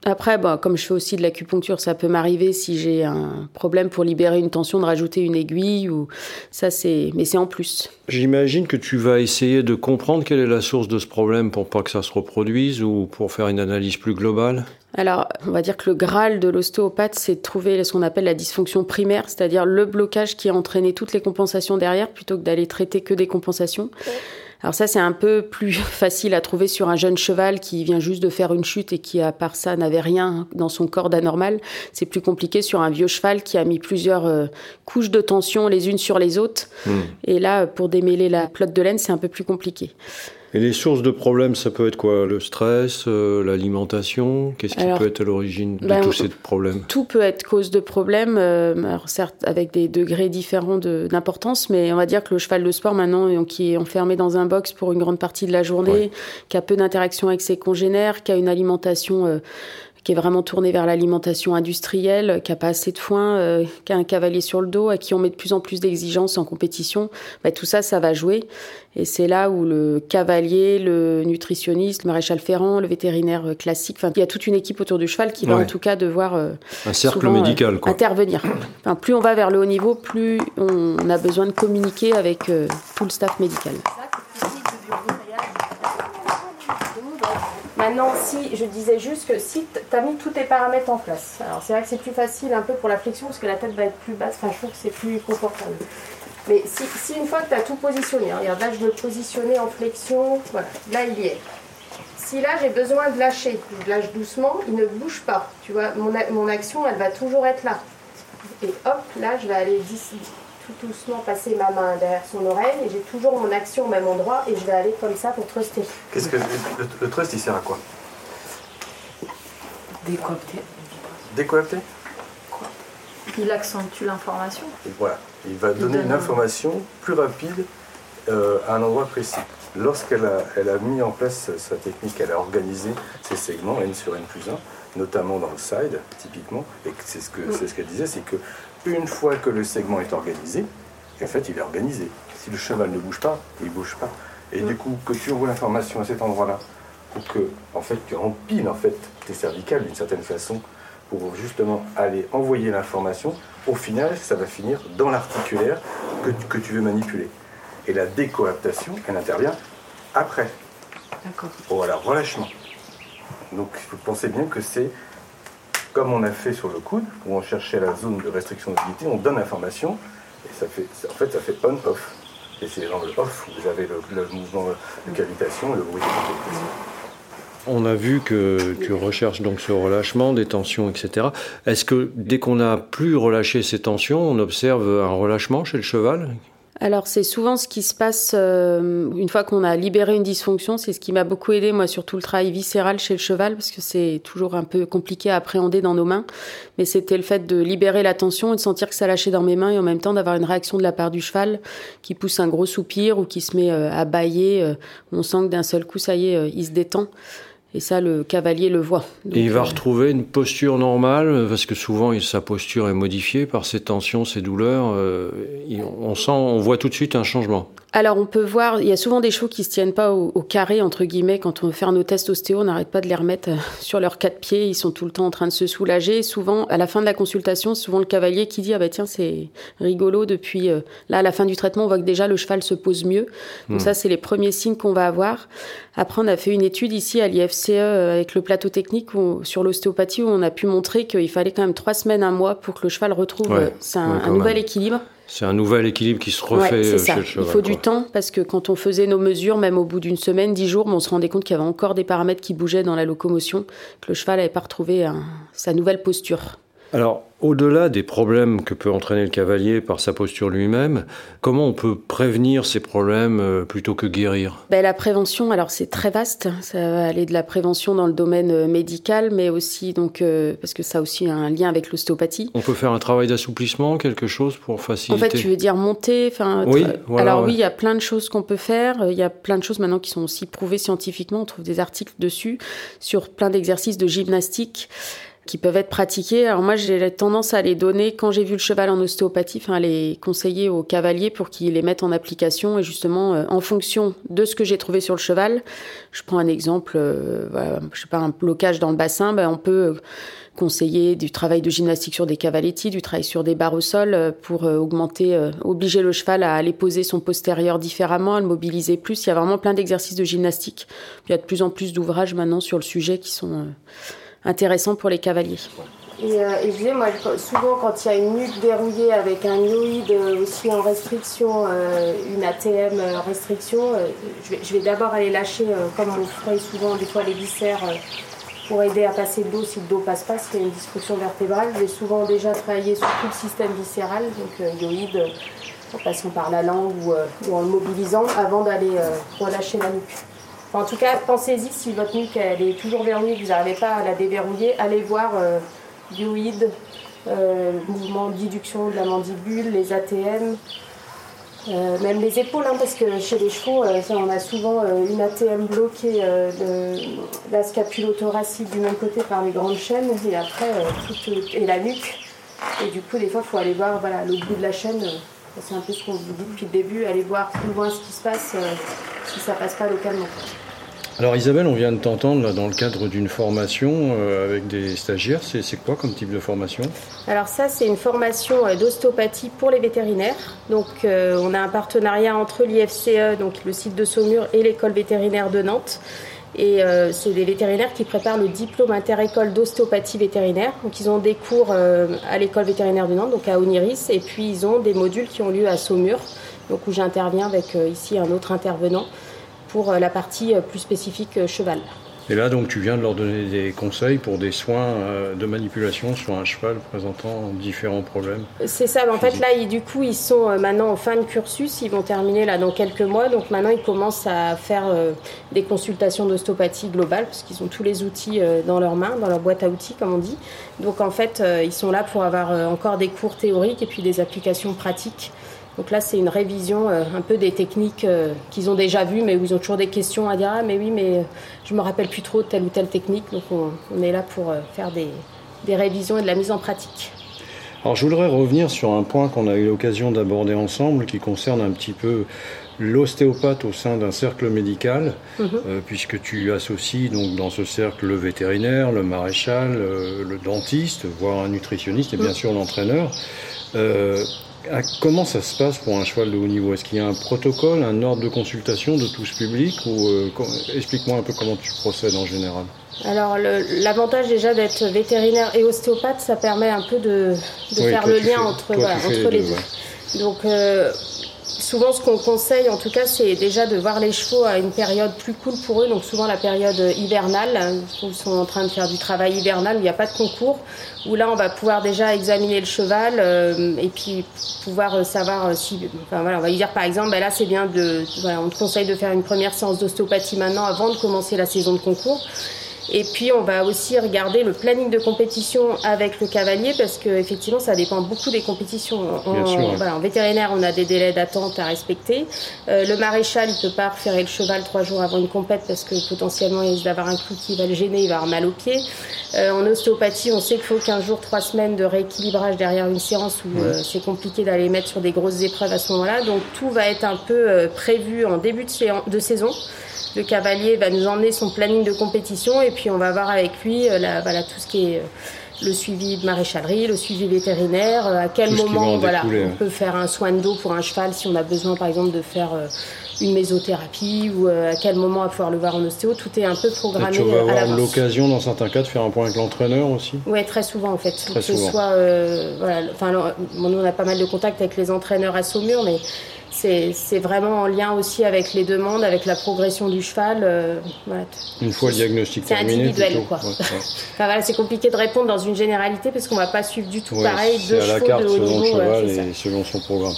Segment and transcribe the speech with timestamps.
[0.05, 3.89] Après, bah, comme je fais aussi de l'acupuncture, ça peut m'arriver si j'ai un problème
[3.89, 6.07] pour libérer une tension de rajouter une aiguille ou
[6.51, 7.89] ça c'est, mais c'est en plus.
[8.07, 11.67] J'imagine que tu vas essayer de comprendre quelle est la source de ce problème pour
[11.67, 14.65] pas que ça se reproduise ou pour faire une analyse plus globale.
[14.95, 18.23] Alors, on va dire que le Graal de l'ostéopathe, c'est de trouver ce qu'on appelle
[18.23, 22.43] la dysfonction primaire, c'est-à-dire le blocage qui a entraîné toutes les compensations derrière, plutôt que
[22.43, 23.91] d'aller traiter que des compensations.
[24.61, 27.99] Alors ça, c'est un peu plus facile à trouver sur un jeune cheval qui vient
[27.99, 31.09] juste de faire une chute et qui, à part ça, n'avait rien dans son corps
[31.09, 31.59] d'anormal.
[31.93, 34.47] C'est plus compliqué sur un vieux cheval qui a mis plusieurs euh,
[34.85, 36.67] couches de tension les unes sur les autres.
[36.85, 37.01] Hmm.
[37.25, 39.93] Et là, pour démêler la plotte de laine, c'est un peu plus compliqué.
[40.53, 42.25] Et les sources de problèmes, ça peut être quoi?
[42.25, 44.55] Le stress, euh, l'alimentation?
[44.57, 46.81] Qu'est-ce qui peut être à l'origine de ben, tous ces problèmes?
[46.87, 51.97] Tout peut être cause de problèmes, euh, certes avec des degrés différents d'importance, mais on
[51.97, 54.91] va dire que le cheval de sport maintenant, qui est enfermé dans un box pour
[54.91, 56.09] une grande partie de la journée,
[56.49, 59.27] qui a peu d'interaction avec ses congénères, qui a une alimentation...
[59.27, 59.39] Euh,
[60.03, 63.93] qui est vraiment tourné vers l'alimentation industrielle, qui n'a pas assez de foin, euh, qui
[63.93, 66.37] a un cavalier sur le dos, à qui on met de plus en plus d'exigences
[66.37, 67.09] en compétition,
[67.43, 68.43] bah, tout ça, ça va jouer.
[68.95, 74.11] Et c'est là où le cavalier, le nutritionniste, le maréchal ferrant, le vétérinaire classique, enfin,
[74.15, 76.35] il y a toute une équipe autour du cheval qui va en tout cas devoir
[76.35, 76.51] euh,
[76.85, 77.91] un cercle médical, quoi.
[77.91, 78.41] intervenir.
[78.81, 82.49] Enfin, plus on va vers le haut niveau, plus on a besoin de communiquer avec
[82.49, 83.73] euh, tout le staff médical.
[87.89, 91.39] Maintenant, si je disais juste que si tu as mis tous tes paramètres en place,
[91.41, 93.55] alors c'est vrai que c'est plus facile un peu pour la flexion parce que la
[93.55, 95.75] tête va être plus basse, enfin je trouve que c'est plus confortable.
[96.47, 99.57] Mais si, une fois que tu as tout positionné, hein, regarde là je veux positionner
[99.57, 101.37] en flexion, voilà, là il y est.
[102.15, 105.49] Si là j'ai besoin de lâcher, je lâche doucement, il ne bouge pas.
[105.63, 107.79] Tu vois, mon, mon action elle va toujours être là.
[108.61, 109.81] Et hop, là je vais aller
[110.69, 114.07] tout doucement passer ma main derrière son oreille et j'ai toujours mon action au même
[114.07, 115.81] endroit et je vais aller comme ça pour truster.
[116.11, 116.37] Qu'est-ce que
[117.01, 117.77] le, trust il sert à quoi?
[120.05, 120.59] Décoopter.
[121.35, 121.77] Décoopter
[122.51, 122.67] Quoi?
[123.37, 124.65] Il accentue l'information.
[124.97, 127.65] Voilà, il va donner une information plus rapide
[128.27, 129.39] euh, à un endroit précis.
[129.75, 132.89] Lorsqu'elle a, elle a mis en place sa technique, elle a organisé
[133.21, 134.53] ses segments N sur N plus 1,
[134.95, 138.37] notamment dans le side, typiquement, et c'est ce qu'elle ce qu'elle disait, c'est que
[138.85, 140.65] une fois que le segment est organisé,
[141.21, 142.09] en fait, il est organisé.
[142.37, 144.09] Si le cheval ne bouge pas, il ne bouge pas.
[144.51, 146.59] Et du coup, que tu envoies l'information à cet endroit-là,
[147.15, 148.95] ou que, en fait, tu empiles en fait
[149.25, 150.61] tes cervicales d'une certaine façon
[151.09, 153.35] pour justement aller envoyer l'information,
[153.67, 155.81] au final, ça va finir dans l'articulaire
[156.23, 157.27] que, que tu veux manipuler.
[157.87, 159.55] Et la décoaptation, elle intervient
[160.13, 160.49] après.
[161.25, 161.49] D'accord.
[161.69, 162.47] Voilà, relâchement.
[163.51, 164.91] Donc, vous pensez bien que c'est
[165.93, 168.79] comme on a fait sur le coude, où on cherchait la zone de restriction de
[168.79, 169.97] mobilité, on donne l'information,
[170.45, 172.15] et ça fait, en fait, ça fait on-off.
[172.61, 174.65] Et c'est dans le off vous avez le, mouvement
[175.07, 176.07] de cavitation, le bruit de
[177.67, 181.27] On a vu que tu recherches donc ce relâchement des tensions, etc.
[181.65, 185.83] Est-ce que dès qu'on a plus relâché ces tensions, on observe un relâchement chez le
[185.83, 186.35] cheval?
[186.81, 190.77] Alors c'est souvent ce qui se passe euh, une fois qu'on a libéré une dysfonction.
[190.77, 193.55] C'est ce qui m'a beaucoup aidé moi sur tout le travail viscéral chez le cheval
[193.55, 196.25] parce que c'est toujours un peu compliqué à appréhender dans nos mains.
[196.77, 199.41] Mais c'était le fait de libérer la tension et de sentir que ça lâchait dans
[199.41, 201.59] mes mains et en même temps d'avoir une réaction de la part du cheval
[202.01, 204.63] qui pousse un gros soupir ou qui se met euh, à bailler.
[204.63, 204.75] Euh,
[205.11, 207.07] on sent que d'un seul coup ça y est, il se détend.
[207.75, 209.05] Et ça, le cavalier le voit.
[209.31, 213.45] et il va euh, retrouver une posture normale, parce que souvent sa posture est modifiée
[213.45, 214.91] par ses tensions, ses douleurs.
[214.95, 215.29] Euh,
[215.99, 217.69] on sent, on voit tout de suite un changement.
[217.91, 220.41] Alors on peut voir, il y a souvent des chevaux qui se tiennent pas au,
[220.43, 223.15] carré entre guillemets quand on veut faire nos tests ostéo, on n'arrête pas de les
[223.15, 225.65] remettre euh, sur leurs quatre pieds, ils sont tout le temps en train de se
[225.65, 226.21] soulager.
[226.21, 229.07] Souvent, à la fin de la consultation, souvent le cavalier qui dit ah bah tiens
[229.07, 230.69] c'est rigolo depuis
[231.09, 233.25] là à la fin du traitement on voit que déjà le cheval se pose mieux.
[233.69, 233.83] Donc hmm.
[233.83, 235.49] ça c'est les premiers signes qu'on va avoir.
[235.95, 239.09] Après on a fait une étude ici à l'IFC CE avec le plateau technique
[239.43, 242.55] sur l'ostéopathie où on a pu montrer qu'il fallait quand même trois semaines, un mois
[242.55, 245.01] pour que le cheval retrouve un, nouvel équilibre.
[245.29, 247.45] C'est un nouvel équilibre qui se refait euh, chez le cheval.
[247.47, 250.17] Il faut du temps parce que quand on faisait nos mesures, même au bout d'une
[250.17, 252.83] semaine, dix jours, on se rendait compte qu'il y avait encore des paramètres qui bougeaient
[252.83, 253.63] dans la locomotion,
[254.01, 255.09] que le cheval n'avait pas retrouvé
[255.53, 256.57] sa nouvelle posture.
[256.93, 261.05] Alors, au-delà des problèmes que peut entraîner le cavalier par sa posture lui-même,
[261.39, 264.65] comment on peut prévenir ces problèmes euh, plutôt que guérir?
[264.69, 266.49] Ben, La prévention, alors c'est très vaste.
[266.61, 270.55] Ça va aller de la prévention dans le domaine euh, médical, mais aussi, donc, euh,
[270.59, 272.51] parce que ça a aussi un lien avec l'ostéopathie.
[272.55, 275.13] On peut faire un travail d'assouplissement, quelque chose pour faciliter?
[275.13, 276.33] En fait, tu veux dire monter
[276.65, 276.85] Oui,
[277.17, 279.09] Alors oui, il y a plein de choses qu'on peut faire.
[279.09, 281.43] Il y a plein de choses maintenant qui sont aussi prouvées scientifiquement.
[281.43, 282.57] On trouve des articles dessus
[282.99, 284.89] sur plein d'exercices de gymnastique
[285.49, 286.45] qui peuvent être pratiqués.
[286.45, 289.73] Alors moi, j'ai tendance à les donner quand j'ai vu le cheval en ostéopathie, enfin
[289.73, 293.59] à les conseiller aux cavaliers pour qu'ils les mettent en application et justement euh, en
[293.59, 295.63] fonction de ce que j'ai trouvé sur le cheval.
[296.11, 299.57] Je prends un exemple, euh, je sais pas, un blocage dans le bassin, ben, on
[299.57, 299.95] peut
[300.55, 304.13] conseiller du travail de gymnastique sur des cavaletti, du travail sur des barres au sol
[304.13, 308.97] euh, pour augmenter, obliger le cheval à aller poser son postérieur différemment, à le mobiliser
[308.97, 309.25] plus.
[309.25, 310.87] Il y a vraiment plein d'exercices de gymnastique.
[311.27, 313.65] Il y a de plus en plus d'ouvrages maintenant sur le sujet qui sont
[314.45, 315.59] intéressant pour les cavaliers.
[316.21, 319.55] Et, euh, je disais, moi, souvent quand il y a une nuque dérouillée avec un
[319.55, 324.07] yoïde aussi en restriction, euh, une ATM restriction, euh,
[324.61, 325.65] je vais, d'abord aller lâcher,
[325.95, 327.79] comme on ferait souvent des fois les viscères,
[328.67, 330.73] pour aider à passer le dos si le dos passe pas, s'il y a une
[330.73, 331.69] destruction vertébrale.
[331.75, 335.23] Je vais souvent déjà travailler sur tout le système viscéral, donc yoïde,
[335.93, 337.13] en passant par la langue ou,
[337.47, 338.91] ou en le mobilisant, avant d'aller
[339.39, 340.17] relâcher la nuque
[340.73, 343.95] en tout cas, pensez-y si votre nuque elle est toujours verrouillée, que vous n'arrivez pas
[343.95, 345.59] à la déverrouiller, allez voir euh,
[346.11, 346.69] bioïde,
[347.27, 350.57] euh, mouvement d'idduction de la mandibule, les ATM.
[351.67, 355.05] Euh, même les épaules, hein, parce que chez les chevaux, euh, on a souvent euh,
[355.05, 360.35] une ATM bloquée de la scapule thoracique du même côté par les grandes chaînes, et
[360.35, 360.71] après,
[361.53, 362.17] et la nuque.
[362.83, 365.03] Et du coup, des fois, il faut aller voir voilà, le bout de la chaîne.
[365.61, 367.99] C'est un peu ce qu'on vous dit depuis le début, aller voir plus loin ce
[367.99, 368.55] qui se passe
[369.25, 370.27] si ça passe pas localement.
[371.19, 375.41] Alors Isabelle, on vient de t'entendre dans le cadre d'une formation euh, avec des stagiaires.
[375.43, 376.85] C'est quoi comme type de formation?
[377.27, 380.37] Alors ça, c'est une formation euh, d'ostéopathie pour les vétérinaires.
[380.69, 384.93] Donc euh, on a un partenariat entre l'IFCE, donc le site de Saumur, et l'école
[384.93, 385.99] vétérinaire de Nantes.
[386.55, 390.73] Et c'est des vétérinaires qui préparent le diplôme inter-école d'ostéopathie vétérinaire.
[390.83, 394.49] Donc ils ont des cours à l'école vétérinaire de Nantes, donc à Oniris, et puis
[394.49, 396.19] ils ont des modules qui ont lieu à Saumur,
[396.69, 399.05] donc où j'interviens avec ici un autre intervenant
[399.69, 401.79] pour euh, la partie euh, plus spécifique euh, cheval.
[402.31, 404.93] Et là, donc, tu viens de leur donner des conseils pour des soins
[405.35, 408.43] de manipulation sur un cheval présentant différents problèmes.
[408.67, 409.11] C'est ça.
[409.11, 411.81] En fait, là, du coup, ils sont maintenant en fin de cursus.
[411.81, 413.29] Ils vont terminer là dans quelques mois.
[413.29, 414.83] Donc maintenant, ils commencent à faire
[415.51, 419.39] des consultations d'ostéopathie globale parce qu'ils ont tous les outils dans leurs mains, dans leur
[419.39, 420.37] boîte à outils, comme on dit.
[420.79, 424.19] Donc en fait, ils sont là pour avoir encore des cours théoriques et puis des
[424.19, 425.31] applications pratiques
[425.79, 429.21] donc là, c'est une révision euh, un peu des techniques euh, qu'ils ont déjà vues,
[429.21, 431.23] mais où ils ont toujours des questions à dire Ah, mais oui, mais
[431.63, 433.23] je me rappelle plus trop de telle ou telle technique.
[433.31, 435.07] Donc on, est là pour euh, faire des,
[435.73, 437.13] révisions et de la mise en pratique.
[437.85, 441.61] Alors je voudrais revenir sur un point qu'on a eu l'occasion d'aborder ensemble, qui concerne
[441.61, 442.25] un petit peu
[442.77, 445.81] l'ostéopathe au sein d'un cercle médical, mhm.
[445.85, 451.47] puisque tu associes donc dans ce cercle le vétérinaire, le maréchal, le dentiste, voire un
[451.47, 452.33] nutritionniste et bien mhm.
[452.33, 453.11] sûr l'entraîneur.
[455.01, 456.73] Comment ça se passe pour un cheval de haut niveau?
[456.73, 460.31] Est-ce qu'il y a un protocole, un ordre de consultation de tous public ou euh,
[460.75, 462.65] explique-moi un peu comment tu procèdes en général.
[463.05, 467.35] Alors l'avantage déjà d'être vétérinaire et ostéopathe, ça permet un peu de,
[467.73, 468.73] faire le lien entre,
[469.29, 470.19] les, deux.
[470.19, 470.91] Donc euh,
[471.69, 474.71] souvent, ce qu'on conseille, en tout cas, c'est déjà de voir les chevaux à une
[474.71, 478.63] période plus cool pour eux, donc souvent la période hivernale, où ils sont en train
[478.63, 480.57] de faire du travail hivernal, où il n'y a pas de concours,
[481.05, 484.25] où là, on va pouvoir déjà examiner le cheval euh, et puis
[484.63, 485.79] pouvoir euh, savoir euh, si,
[486.11, 488.95] on va lui dire par exemple, ben là, c'est bien de, on te conseille de
[488.95, 492.19] faire une première séance d'ostéopathie maintenant avant de commencer la saison de concours.
[492.91, 497.09] Et puis on va aussi regarder le planning de compétition avec le cavalier parce que
[497.09, 498.99] effectivement ça dépend beaucoup des compétitions.
[499.25, 502.25] En, vétérinaire on a des délais d'attente à respecter.
[502.67, 505.83] Euh, le maréchal il peut pas reférer le cheval trois jours avant une compète parce
[505.83, 508.45] que potentiellement il risque d'avoir un clou qui va le gêner, il va avoir mal
[508.45, 508.75] au pied.
[509.35, 512.99] Euh, en ostéopathie on sait qu'il faut 15 jours, 3 semaines de rééquilibrage derrière une
[512.99, 516.23] séance où euh, c'est compliqué d'aller mettre sur des grosses épreuves à ce moment-là.
[516.23, 519.51] Donc tout va être un peu prévu en début de, de saison.
[520.15, 523.51] Le cavalier va nous emmener son planning de compétition et puis on va voir avec
[523.63, 525.03] lui euh, voilà, tout ce qui est euh,
[525.61, 529.51] le suivi de maréchalerie, le suivi vétérinaire, euh, à quel moment voilà, on hein.
[529.59, 532.11] peut faire un soin de dos pour un cheval si on a besoin par exemple
[532.11, 532.49] de faire
[533.21, 536.13] une mésothérapie ou à quel moment on va pouvoir le voir en ostéo.
[536.13, 537.17] Tout est un peu programmé.
[537.17, 540.13] Et tu vas avoir l'occasion dans certains cas de faire un point avec l'entraîneur aussi
[540.25, 541.11] Oui, très souvent en fait.
[541.11, 541.69] Très souvent.
[541.69, 541.93] Soit,
[542.57, 545.97] voilà, enfin, nous on a pas mal de contacts avec les entraîneurs à Saumur, mais
[546.51, 550.39] c'est vraiment en lien aussi avec les demandes, avec la progression du cheval.
[550.43, 550.79] Euh,
[551.61, 552.69] une fois le diagnostic terminé.
[552.69, 553.39] C'est individuel, quoi.
[554.41, 557.21] c'est compliqué de répondre dans une généralité parce qu'on ne va pas suivre du tout
[557.21, 560.15] pareil deux chevaux de haut selon Le cheval et selon son programme.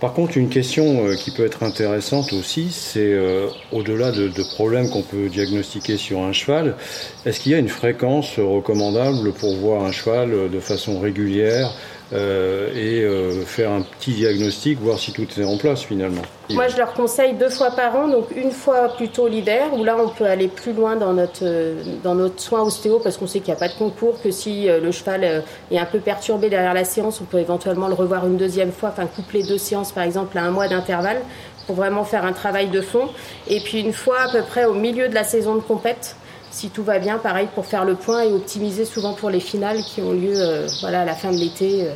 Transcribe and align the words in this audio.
Par 0.00 0.12
contre, 0.12 0.36
une 0.36 0.50
question 0.50 1.06
euh, 1.06 1.14
qui 1.14 1.30
peut 1.30 1.46
être 1.46 1.62
intéressante 1.62 2.34
aussi, 2.34 2.70
c'est 2.70 3.00
euh, 3.00 3.48
au-delà 3.72 4.12
de, 4.12 4.28
de, 4.28 4.42
problèmes 4.42 4.90
qu'on 4.90 5.00
peut 5.00 5.30
diagnostiquer 5.30 5.96
sur 5.96 6.20
un 6.20 6.32
cheval, 6.32 6.76
est-ce 7.24 7.40
qu'il 7.40 7.52
y 7.52 7.54
a 7.54 7.58
une 7.58 7.70
fréquence 7.70 8.38
recommandable 8.38 9.32
pour 9.32 9.56
voir 9.56 9.84
un 9.84 9.92
cheval 9.92 10.50
de 10.50 10.60
façon 10.60 11.00
régulière 11.00 11.72
euh, 12.12 12.70
et 12.72 13.02
euh, 13.02 13.44
faire 13.44 13.72
un 13.72 13.82
petit 13.82 14.12
diagnostic, 14.12 14.78
voir 14.78 14.96
si 14.98 15.12
tout 15.12 15.26
est 15.38 15.44
en 15.44 15.56
place 15.56 15.82
finalement. 15.82 16.22
Moi, 16.50 16.68
je 16.68 16.76
leur 16.76 16.92
conseille 16.92 17.34
deux 17.34 17.48
fois 17.48 17.72
par 17.72 17.96
an, 17.96 18.06
donc 18.06 18.28
une 18.36 18.52
fois 18.52 18.94
plutôt 18.96 19.26
l'hiver, 19.26 19.74
où 19.74 19.82
là, 19.82 19.96
on 19.98 20.08
peut 20.08 20.24
aller 20.24 20.46
plus 20.46 20.72
loin 20.72 20.94
dans 20.94 21.12
notre, 21.12 21.44
dans 22.04 22.14
notre 22.14 22.40
soin 22.40 22.62
ostéo, 22.62 23.00
parce 23.00 23.16
qu'on 23.16 23.26
sait 23.26 23.40
qu'il 23.40 23.52
n'y 23.52 23.56
a 23.56 23.58
pas 23.58 23.68
de 23.68 23.76
concours, 23.76 24.22
que 24.22 24.30
si 24.30 24.68
euh, 24.68 24.78
le 24.80 24.92
cheval 24.92 25.44
est 25.72 25.78
un 25.78 25.84
peu 25.84 25.98
perturbé 25.98 26.48
derrière 26.48 26.74
la 26.74 26.84
séance, 26.84 27.20
on 27.20 27.24
peut 27.24 27.40
éventuellement 27.40 27.88
le 27.88 27.94
revoir 27.94 28.24
une 28.24 28.36
deuxième 28.36 28.70
fois, 28.70 28.90
enfin 28.90 29.06
coupler 29.06 29.42
deux 29.42 29.58
séances 29.58 29.90
par 29.90 30.04
exemple 30.04 30.38
à 30.38 30.44
un 30.44 30.50
mois 30.50 30.68
d'intervalle, 30.68 31.22
pour 31.66 31.74
vraiment 31.74 32.04
faire 32.04 32.24
un 32.24 32.32
travail 32.32 32.68
de 32.68 32.80
fond. 32.80 33.08
Et 33.48 33.58
puis 33.58 33.80
une 33.80 33.92
fois 33.92 34.20
à 34.20 34.30
peu 34.30 34.42
près 34.42 34.64
au 34.64 34.74
milieu 34.74 35.08
de 35.08 35.14
la 35.14 35.24
saison 35.24 35.56
de 35.56 35.60
compète, 35.60 36.14
si 36.56 36.70
tout 36.70 36.82
va 36.82 36.98
bien, 36.98 37.18
pareil 37.18 37.48
pour 37.54 37.66
faire 37.66 37.84
le 37.84 37.96
point 37.96 38.22
et 38.22 38.32
optimiser 38.32 38.86
souvent 38.86 39.12
pour 39.12 39.28
les 39.28 39.40
finales 39.40 39.82
qui 39.82 40.00
ont 40.00 40.12
lieu 40.12 40.32
euh, 40.36 40.66
voilà, 40.80 41.02
à 41.02 41.04
la 41.04 41.12
fin 41.12 41.30
de 41.30 41.36
l'été. 41.36 41.82
Euh. 41.82 41.90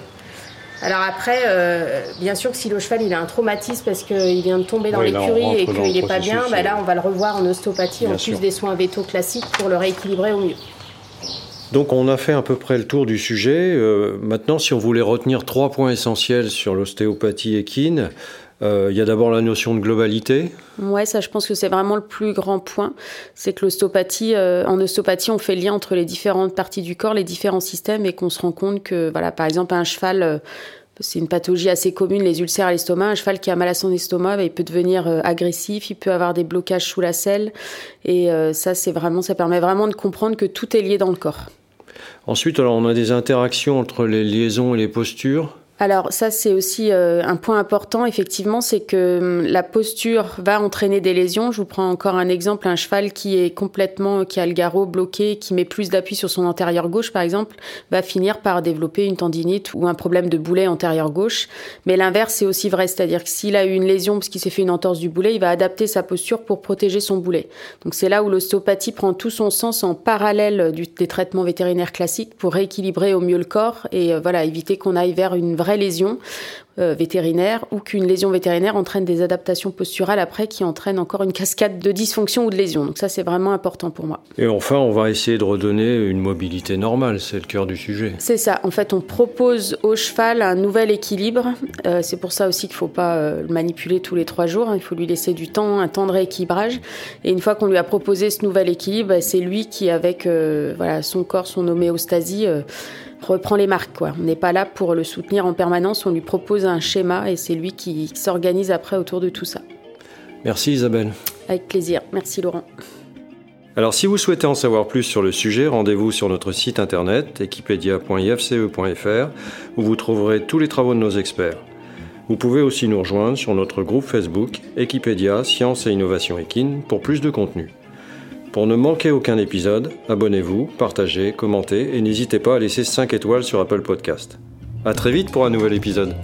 Alors 0.83 1.01
après, 1.01 1.39
euh, 1.47 2.03
bien 2.21 2.35
sûr 2.35 2.51
que 2.51 2.59
si 2.59 2.69
le 2.69 2.79
cheval 2.79 3.01
il 3.01 3.15
a 3.15 3.21
un 3.21 3.25
traumatisme 3.25 3.83
parce 3.87 4.03
qu'il 4.03 4.43
vient 4.43 4.59
de 4.59 4.65
tomber 4.65 4.91
dans 4.91 5.01
l'écurie 5.01 5.61
et 5.61 5.65
qu'il 5.65 5.95
n'est 5.95 6.07
pas 6.07 6.19
bien, 6.19 6.43
bah 6.51 6.63
là 6.63 6.77
on 6.79 6.83
va 6.83 6.95
le 6.95 7.01
revoir 7.01 7.37
en 7.37 7.47
ostéopathie 7.47 8.07
en 8.07 8.17
plus 8.17 8.39
des 8.39 8.51
soins 8.51 8.75
vétos 8.75 9.03
classiques 9.03 9.47
pour 9.59 9.71
le 9.71 9.79
rééquilibrer 9.79 10.33
au 10.33 10.41
mieux. 10.41 10.57
Donc 11.73 11.95
on 11.95 12.09
a 12.09 12.19
fait 12.19 12.33
à 12.33 12.43
peu 12.43 12.57
près 12.57 12.77
le 12.77 12.87
tour 12.87 13.07
du 13.07 13.19
sujet. 13.19 13.75
maintenant, 14.21 14.59
si 14.59 14.75
on 14.75 14.79
voulait 14.79 15.01
retenir 15.01 15.45
trois 15.47 15.71
points 15.71 15.91
essentiels 15.91 16.51
sur 16.51 16.75
l'ostéopathie 16.75 17.57
équine, 17.57 18.11
euh, 18.63 18.89
il 18.91 18.97
y 18.97 19.01
a 19.01 19.05
d'abord 19.07 19.31
la 19.31 19.41
notion 19.41 19.75
de 19.75 19.81
globalité. 19.81 20.53
Ouais, 20.79 21.07
ça, 21.07 21.21
je 21.21 21.29
pense 21.29 21.47
que 21.47 21.55
c'est 21.55 21.69
vraiment 21.69 21.97
le 21.97 22.03
plus 22.03 22.35
grand 22.35 22.59
point. 22.59 22.93
C'est 23.35 23.55
que 23.55 23.65
l'ostéopathie, 23.65 24.35
euh, 24.35 24.65
en 24.67 24.79
ostéopathie, 24.81 25.31
on 25.31 25.39
fait 25.39 25.55
le 25.55 25.63
lien 25.63 25.73
entre 25.73 25.95
les 25.95 26.05
différentes 26.05 26.55
parties 26.55 26.83
du 26.83 26.95
corps, 26.95 27.15
les 27.15 27.25
différents 27.25 27.61
systèmes, 27.61 28.05
et 28.05 28.13
qu'on 28.13 28.29
se 28.29 28.41
rend 28.41 28.53
compte 28.53 28.83
que, 28.83 29.11
voilà, 29.11 29.33
par 29.33 29.47
exemple, 29.47 29.75
un 29.75 29.85
cheval. 29.85 30.23
Euh, 30.23 30.39
c'est 31.03 31.19
une 31.19 31.29
pathologie 31.29 31.71
assez 31.71 31.95
commune, 31.95 32.23
les 32.23 32.43
ulcères 32.43 32.67
à 32.67 32.73
l'estomac. 32.73 33.07
Un 33.07 33.15
cheval 33.15 33.41
qui 33.41 33.51
a 33.51 33.57
mal 33.57 33.69
à 33.69 33.75
son 33.75 33.91
estomac, 33.91 34.37
bah, 34.37 34.43
il 34.43 34.51
peut 34.51 34.65
devenir 34.65 35.09
agressif, 35.25 35.89
il 35.89 35.95
peut 35.95 36.13
avoir 36.13 36.35
des 36.35 36.45
blocages 36.45 36.85
sous 36.85 37.01
la 37.01 37.15
selle. 37.15 37.53
Et 38.05 38.29
ça, 38.53 38.75
c'est 38.75 38.93
vraiment, 38.93 39.23
ça 39.23 39.35
permet 39.35 39.61
vraiment 39.61 39.89
de 39.89 39.95
comprendre 39.95 40.37
que 40.37 40.45
tout 40.45 40.77
est 40.77 40.83
lié 40.83 40.99
dans 40.99 41.09
le 41.09 41.17
corps. 41.17 41.47
Ensuite, 42.27 42.61
alors, 42.61 42.75
on 42.75 42.85
a 42.85 42.93
des 42.93 43.13
interactions 43.13 43.81
entre 43.81 44.05
les 44.05 44.25
liaisons 44.25 44.75
et 44.75 44.79
les 44.79 44.89
postures. 44.89 45.57
Alors 45.81 46.13
ça 46.13 46.31
c'est 46.31 46.53
aussi 46.53 46.93
euh, 46.93 47.23
un 47.25 47.37
point 47.37 47.59
important 47.59 48.05
effectivement, 48.05 48.61
c'est 48.61 48.81
que 48.81 49.19
hum, 49.19 49.47
la 49.47 49.63
posture 49.63 50.27
va 50.37 50.61
entraîner 50.61 51.01
des 51.01 51.15
lésions. 51.15 51.53
Je 51.53 51.57
vous 51.57 51.65
prends 51.65 51.89
encore 51.89 52.17
un 52.17 52.29
exemple, 52.29 52.69
un 52.69 52.77
cheval 52.77 53.15
qui 53.15 53.39
est 53.39 53.49
complètement, 53.51 54.27
qui 54.27 54.41
a 54.41 54.47
le 54.47 54.53
garrot 54.53 54.85
bloqué, 54.85 55.37
qui 55.37 55.55
met 55.55 55.65
plus 55.65 55.89
d'appui 55.89 56.17
sur 56.17 56.29
son 56.29 56.45
antérieur 56.45 56.91
gauche 56.91 57.13
par 57.13 57.23
exemple, 57.23 57.57
va 57.91 58.03
finir 58.03 58.41
par 58.41 58.61
développer 58.61 59.07
une 59.07 59.17
tendinite 59.17 59.73
ou 59.73 59.87
un 59.87 59.95
problème 59.95 60.29
de 60.29 60.37
boulet 60.37 60.67
antérieur 60.67 61.11
gauche. 61.11 61.49
Mais 61.87 61.97
l'inverse 61.97 62.43
est 62.43 62.47
aussi 62.47 62.69
vrai, 62.69 62.87
c'est-à-dire 62.87 63.25
que 63.25 63.31
s'il 63.31 63.57
a 63.57 63.65
eu 63.65 63.73
une 63.73 63.87
lésion 63.87 64.15
parce 64.19 64.29
qu'il 64.29 64.43
s'est 64.43 64.51
fait 64.51 64.63
une 64.63 64.71
entorse 64.71 64.99
du 64.99 65.09
boulet, 65.09 65.35
il 65.35 65.41
va 65.41 65.49
adapter 65.49 65.87
sa 65.87 66.03
posture 66.03 66.43
pour 66.43 66.61
protéger 66.61 67.01
son 67.01 67.17
boulet. 67.17 67.49
Donc 67.85 67.95
c'est 67.95 68.11
là 68.11 68.23
où 68.23 68.29
l'ostéopathie 68.29 68.93
prend 68.93 69.15
tout 69.15 69.31
son 69.31 69.49
sens 69.49 69.83
en 69.83 69.95
parallèle 69.95 70.73
des 70.73 71.07
traitements 71.07 71.43
vétérinaires 71.43 71.93
classiques 71.93 72.35
pour 72.37 72.53
rééquilibrer 72.53 73.15
au 73.15 73.21
mieux 73.21 73.39
le 73.39 73.45
corps 73.45 73.87
et 73.93 74.13
euh, 74.13 74.21
voilà 74.21 74.45
éviter 74.45 74.77
qu'on 74.77 74.95
aille 74.95 75.15
vers 75.15 75.35
une 75.35 75.57
vraie 75.57 75.70
lésion 75.77 76.19
euh, 76.81 76.95
vétérinaire 76.95 77.65
ou 77.73 77.79
qu'une 77.79 78.07
lésion 78.07 78.31
vétérinaire 78.31 78.77
entraîne 78.77 79.05
des 79.05 79.23
adaptations 79.23 79.71
posturales 79.71 80.19
après 80.19 80.47
qui 80.47 80.65
entraînent 80.65 81.01
encore 81.01 81.23
une 81.25 81.33
cascade 81.33 81.79
de 81.79 81.93
dysfonction 81.93 82.47
ou 82.47 82.51
de 82.51 82.57
lésions. 82.57 82.87
Donc 82.87 82.97
ça, 82.97 83.09
c'est 83.09 83.23
vraiment 83.23 83.53
important 83.53 83.91
pour 83.91 84.07
moi. 84.07 84.21
Et 84.39 84.47
enfin, 84.47 84.77
on 84.77 84.91
va 84.91 85.11
essayer 85.11 85.37
de 85.37 85.45
redonner 85.45 85.97
une 85.97 86.21
mobilité 86.21 86.77
normale, 86.77 87.21
c'est 87.21 87.37
le 87.37 87.47
cœur 87.47 87.67
du 87.67 87.77
sujet. 87.77 88.15
C'est 88.19 88.39
ça. 88.39 88.61
En 88.63 88.71
fait, 88.71 88.95
on 88.95 89.01
propose 89.01 89.79
au 89.83 89.95
cheval 89.95 90.41
un 90.43 90.55
nouvel 90.55 90.91
équilibre. 90.91 91.49
Euh, 91.87 92.01
c'est 92.03 92.19
pour 92.19 92.33
ça 92.33 92.49
aussi 92.49 92.69
qu'il 92.69 92.77
ne 92.77 92.79
faut 92.79 92.89
pas 92.89 93.17
euh, 93.17 93.43
le 93.43 93.49
manipuler 93.49 94.01
tous 94.01 94.15
les 94.15 94.25
trois 94.25 94.47
jours. 94.47 94.71
Il 94.75 94.81
faut 94.81 94.95
lui 94.95 95.07
laisser 95.07 95.35
du 95.35 95.49
temps, 95.49 95.81
un 95.81 95.89
temps 95.89 96.07
de 96.07 96.13
rééquilibrage. 96.13 96.81
Et 97.25 97.31
une 97.31 97.41
fois 97.41 97.57
qu'on 97.57 97.67
lui 97.67 97.79
a 97.79 97.85
proposé 97.85 98.31
ce 98.31 98.45
nouvel 98.45 98.69
équilibre, 98.69 99.15
c'est 99.21 99.41
lui 99.41 99.67
qui, 99.67 99.91
avec 99.91 100.25
voilà, 100.25 101.03
son 101.03 101.25
corps, 101.25 101.47
son 101.47 101.67
homéostasie, 101.67 102.47
reprend 103.23 103.57
les 103.57 103.67
marques. 103.67 103.97
Quoi. 103.97 104.13
On 104.19 104.23
n'est 104.23 104.37
pas 104.37 104.53
là 104.53 104.67
pour 104.67 104.95
le 104.95 105.05
soutenir 105.05 105.47
en 105.47 105.53
permanence, 105.53 106.07
on 106.07 106.11
lui 106.11 106.21
propose 106.21 106.67
un 106.67 106.81
schéma 106.81 107.31
et 107.31 107.37
c'est 107.37 107.55
lui 107.55 107.73
qui 107.73 108.11
s'organise 108.15 108.71
après 108.71 108.97
autour 108.97 109.21
de 109.21 109.29
tout 109.29 109.45
ça. 109.45 109.61
Merci 110.45 110.73
Isabelle. 110.73 111.13
Avec 111.49 111.69
plaisir. 111.69 112.01
Merci 112.13 112.41
Laurent. 112.41 112.65
Alors 113.77 113.95
si 113.95 114.07
vous 114.07 114.19
souhaitez 114.19 114.47
en 114.47 114.55
savoir 114.55 114.89
plus 114.89 115.03
sur 115.03 115.23
le 115.23 115.33
sujet, 115.33 115.67
rendez-vous 115.67 116.11
sur 116.11 116.29
notre 116.29 116.53
site 116.53 116.81
internet 116.81 117.41
equipedia.ifce.fr 117.41 119.29
où 119.77 119.83
vous 119.83 119.97
trouverez 119.97 120.43
tous 120.45 120.59
les 120.59 120.69
travaux 120.69 120.95
de 120.95 120.99
nos 120.99 121.11
experts. 121.11 121.59
Vous 122.29 122.37
pouvez 122.37 122.63
aussi 122.63 122.89
nous 122.89 122.99
rejoindre 122.99 123.37
sur 123.37 123.55
notre 123.55 123.83
groupe 123.83 124.05
Facebook 124.05 124.61
Equipedia 124.77 125.45
Science 125.45 125.87
et 125.87 125.91
Innovation 125.91 126.39
Equine 126.39 126.83
pour 126.83 127.01
plus 127.01 127.21
de 127.21 127.31
contenu. 127.31 127.71
Pour 128.53 128.67
ne 128.67 128.75
manquer 128.75 129.13
aucun 129.13 129.39
épisode, 129.39 129.93
abonnez-vous, 130.09 130.69
partagez, 130.77 131.33
commentez 131.33 131.97
et 131.97 132.01
n'hésitez 132.01 132.41
pas 132.41 132.57
à 132.57 132.59
laisser 132.59 132.83
5 132.83 133.15
étoiles 133.15 133.45
sur 133.45 133.61
Apple 133.61 133.83
Podcast. 133.83 134.41
A 134.85 134.93
très 134.93 135.13
vite 135.13 135.31
pour 135.31 135.47
un 135.47 135.51
nouvel 135.51 135.73
épisode. 135.73 136.17